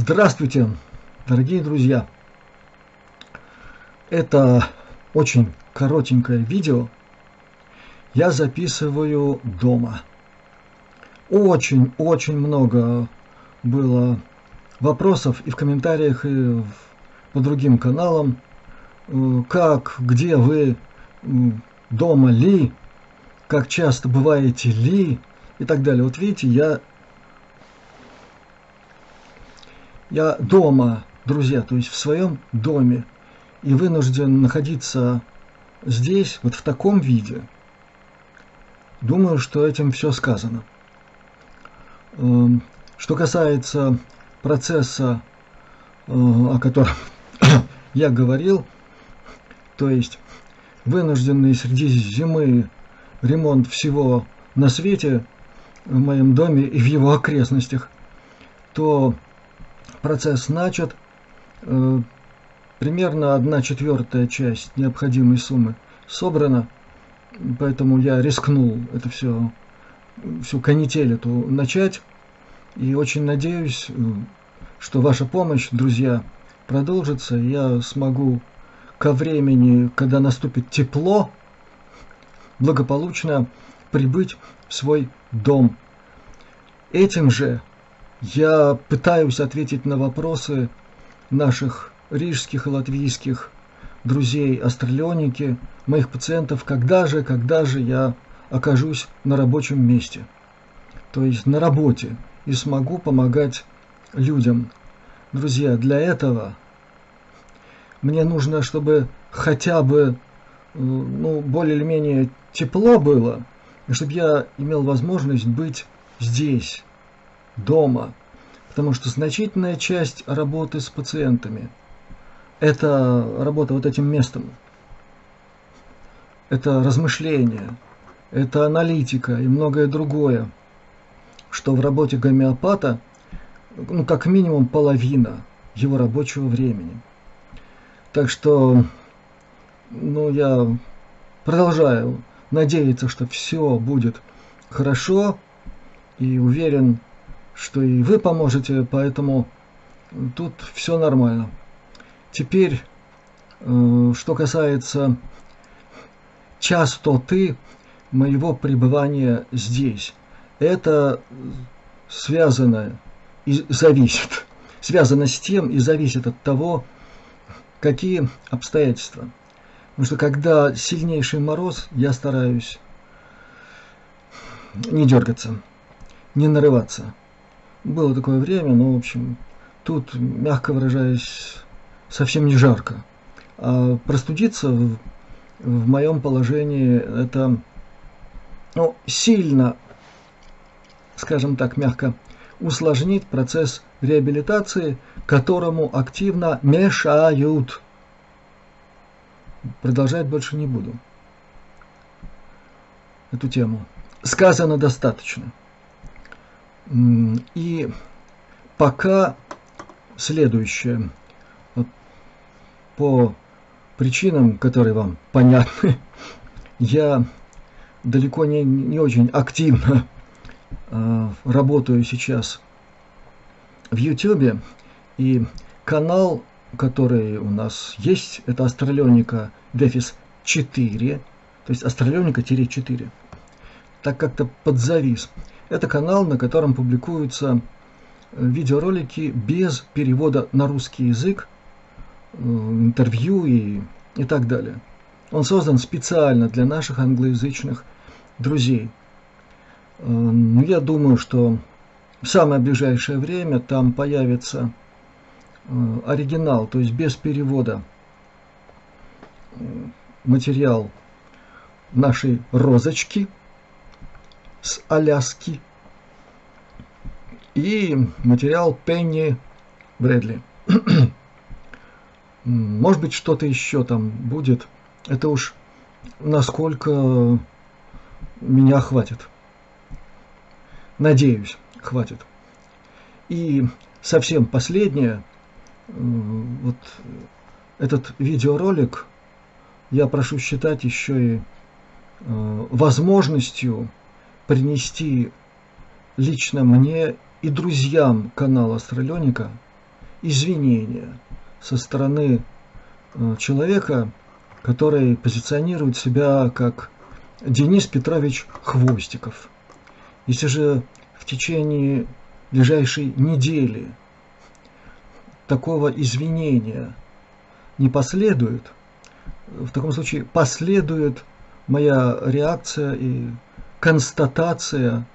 [0.00, 0.70] Здравствуйте,
[1.26, 2.06] дорогие друзья!
[4.10, 4.64] Это
[5.12, 6.86] очень коротенькое видео
[8.14, 10.02] я записываю дома.
[11.30, 13.08] Очень-очень много
[13.64, 14.20] было
[14.78, 16.62] вопросов и в комментариях, и
[17.32, 18.36] по другим каналам,
[19.08, 20.76] э, как, где вы,
[21.90, 22.70] дома ли,
[23.48, 25.18] как часто бываете ли
[25.58, 26.04] и так далее.
[26.04, 26.80] Вот видите, я
[30.10, 33.04] Я дома, друзья, то есть в своем доме,
[33.62, 35.20] и вынужден находиться
[35.84, 37.42] здесь, вот в таком виде.
[39.02, 40.62] Думаю, что этим все сказано.
[42.16, 42.62] Эм,
[42.96, 43.98] что касается
[44.42, 45.20] процесса,
[46.06, 46.94] э, о котором
[47.94, 48.64] я говорил,
[49.76, 50.18] то есть
[50.86, 52.70] вынужденный среди зимы
[53.20, 55.24] ремонт всего на свете
[55.84, 57.90] в моем доме и в его окрестностях,
[58.72, 59.14] то
[60.08, 60.96] процесс начат,
[61.64, 62.00] э,
[62.78, 65.74] примерно 1 четвертая часть необходимой суммы
[66.06, 66.66] собрана,
[67.58, 69.52] поэтому я рискнул это все,
[70.42, 72.00] всю канитель эту начать.
[72.76, 73.92] И очень надеюсь, э,
[74.78, 76.22] что ваша помощь, друзья,
[76.66, 78.40] продолжится, я смогу
[78.96, 81.30] ко времени, когда наступит тепло,
[82.58, 83.46] благополучно
[83.90, 84.38] прибыть
[84.68, 85.76] в свой дом.
[86.92, 87.60] Этим же
[88.20, 90.68] я пытаюсь ответить на вопросы
[91.30, 93.50] наших рижских и латвийских
[94.04, 98.14] друзей астралионики, моих пациентов, когда же, когда же я
[98.50, 100.24] окажусь на рабочем месте,
[101.12, 103.64] то есть на работе, и смогу помогать
[104.14, 104.70] людям.
[105.32, 106.54] Друзья, для этого
[108.00, 110.16] мне нужно, чтобы хотя бы
[110.74, 113.42] э, ну, более или менее тепло было,
[113.86, 115.84] и чтобы я имел возможность быть
[116.20, 116.84] здесь,
[117.58, 118.12] дома,
[118.68, 121.68] потому что значительная часть работы с пациентами–
[122.60, 124.50] это работа вот этим местом,
[126.48, 127.76] это размышление,
[128.30, 130.48] это аналитика и многое другое,
[131.50, 132.98] что в работе гомеопата,
[133.76, 135.42] ну, как минимум половина
[135.74, 137.00] его рабочего времени.
[138.12, 138.84] Так что,
[139.90, 140.66] ну, я
[141.44, 144.20] продолжаю надеяться, что все будет
[144.70, 145.38] хорошо
[146.18, 146.98] и уверен,
[147.58, 149.48] что и вы поможете, поэтому
[150.36, 151.50] тут все нормально.
[152.30, 152.80] Теперь,
[153.60, 155.16] э, что касается
[156.60, 157.56] частоты
[158.12, 160.14] моего пребывания здесь,
[160.60, 161.20] это
[162.08, 162.96] связано
[163.44, 164.46] и зависит,
[164.80, 166.84] связано с тем и зависит от того,
[167.80, 169.28] какие обстоятельства.
[169.90, 172.78] Потому что когда сильнейший мороз, я стараюсь
[174.74, 175.60] не дергаться,
[176.36, 177.14] не нарываться
[177.84, 179.36] было такое время, но, в общем,
[179.84, 181.56] тут, мягко выражаясь,
[182.08, 183.04] совсем не жарко.
[183.58, 184.98] А простудиться в,
[185.60, 187.58] в моем положении это
[188.74, 189.76] ну, сильно,
[191.16, 192.14] скажем так, мягко
[192.60, 197.80] усложнит процесс реабилитации, которому активно мешают.
[199.82, 200.94] Продолжать больше не буду
[203.32, 203.84] эту тему.
[204.22, 205.44] Сказано достаточно.
[206.90, 207.90] И
[208.76, 209.36] пока
[210.16, 211.10] следующее.
[212.96, 213.34] По
[213.96, 215.98] причинам, которые вам понятны,
[216.78, 217.24] я
[218.02, 220.06] далеко не, не очень активно
[220.90, 222.60] э, работаю сейчас
[223.90, 224.60] в YouTube.
[225.16, 225.44] И
[225.84, 226.42] канал,
[226.76, 231.18] который у нас есть, это Астралионика Дефис 4,
[231.66, 233.08] то есть Астралионика-4.
[234.02, 235.30] Так как-то подзавис.
[235.68, 237.60] Это канал, на котором публикуются
[238.32, 241.46] э, видеоролики без перевода на русский язык,
[242.32, 243.80] э, интервью и,
[244.16, 244.76] и так далее.
[245.30, 247.84] Он создан специально для наших англоязычных
[248.38, 248.88] друзей.
[249.98, 251.58] Э, ну, я думаю, что
[252.22, 254.70] в самое ближайшее время там появится
[256.06, 257.82] оригинал, то есть без перевода
[260.24, 260.90] материал
[261.92, 263.28] нашей розочки–
[264.68, 265.60] с Аляски
[267.54, 269.36] и материал Пенни
[269.98, 270.42] Брэдли.
[272.44, 274.68] Может быть, что-то еще там будет.
[275.06, 275.54] Это уж
[276.20, 277.38] насколько
[278.42, 279.26] меня хватит.
[280.98, 282.18] Надеюсь, хватит.
[283.30, 283.66] И
[284.02, 285.22] совсем последнее,
[285.88, 286.76] вот
[287.78, 289.06] этот видеоролик
[289.90, 291.40] я прошу считать еще и
[292.20, 293.88] э, возможностью
[294.48, 295.30] принести
[296.16, 299.50] лично мне и друзьям канала Астралёника
[300.22, 301.16] извинения
[301.60, 302.42] со стороны
[303.14, 304.10] э, человека,
[304.62, 306.90] который позиционирует себя как
[307.42, 309.48] Денис Петрович Хвостиков.
[310.26, 310.82] Если же
[311.14, 312.06] в течение
[312.50, 313.86] ближайшей недели
[315.46, 316.94] такого извинения
[317.76, 318.62] не последует,
[319.46, 321.22] в таком случае последует
[321.66, 323.26] моя реакция и
[323.80, 325.06] констатация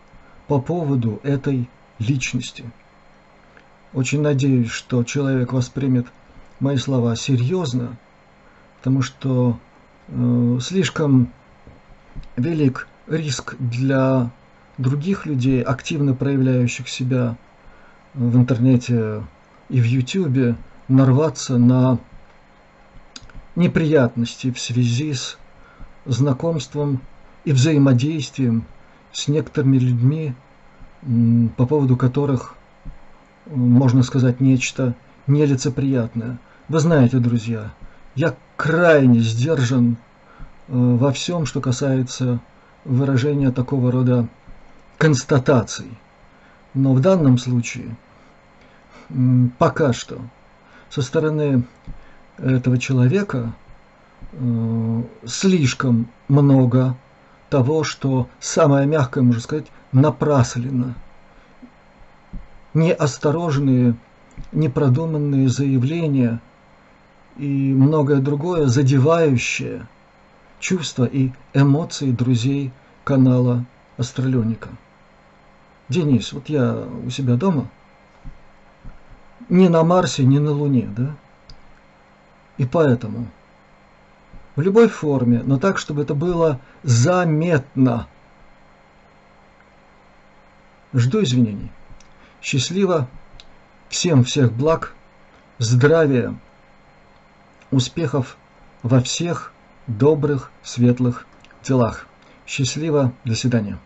[0.48, 1.70] по поводу этой
[2.00, 2.66] личности.
[3.94, 6.08] Очень надеюсь, что человек воспримет
[6.60, 7.98] мои слова серьезно,
[8.78, 9.60] потому что
[10.08, 11.32] э, слишком
[12.36, 14.32] велик риск для
[14.78, 17.36] других людей, активно проявляющих себя
[18.14, 19.24] в интернете
[19.70, 20.56] и в Ютубе,
[20.88, 22.00] нарваться на
[23.56, 25.38] неприятности в связи с
[26.06, 27.02] знакомством
[27.46, 28.66] и взаимодействием
[29.12, 30.34] с некоторыми людьми,
[31.58, 32.56] по поводу которых
[33.46, 34.96] можно сказать нечто
[35.28, 36.38] нелицеприятное.
[36.70, 37.72] Вы знаете, друзья,
[38.16, 39.96] я крайне сдержан э,
[40.70, 42.40] во всем, что касается
[42.86, 44.28] выражения такого рода
[44.98, 45.98] констатаций.
[46.74, 47.96] Но в данном случае
[49.58, 50.22] пока что
[50.90, 51.64] со стороны
[52.38, 53.54] этого человека
[54.32, 56.96] э, слишком много
[57.54, 60.96] того, что самое мягкое, можно сказать, напраслено.
[62.74, 63.94] Неосторожные,
[64.52, 66.42] непродуманные заявления
[67.38, 69.86] и многое другое, задевающее
[70.60, 72.72] чувства и эмоции друзей
[73.04, 73.66] канала
[73.98, 74.70] Астралёника.
[75.90, 77.70] Денис, вот я у себя дома,
[79.48, 81.12] ни на Марсе, ни на Луне, да?
[82.58, 83.28] И поэтому
[84.56, 88.08] в любой форме, но так, чтобы это было заметно.
[90.94, 91.72] Жду извинений.
[92.42, 93.08] Счастливо.
[93.90, 94.96] Всем всех благ,
[95.60, 96.34] здравия,
[97.70, 98.38] успехов
[98.82, 99.52] во всех
[99.86, 101.28] добрых, светлых
[101.64, 102.08] делах.
[102.48, 103.14] Счастливо.
[103.24, 103.78] До свидания.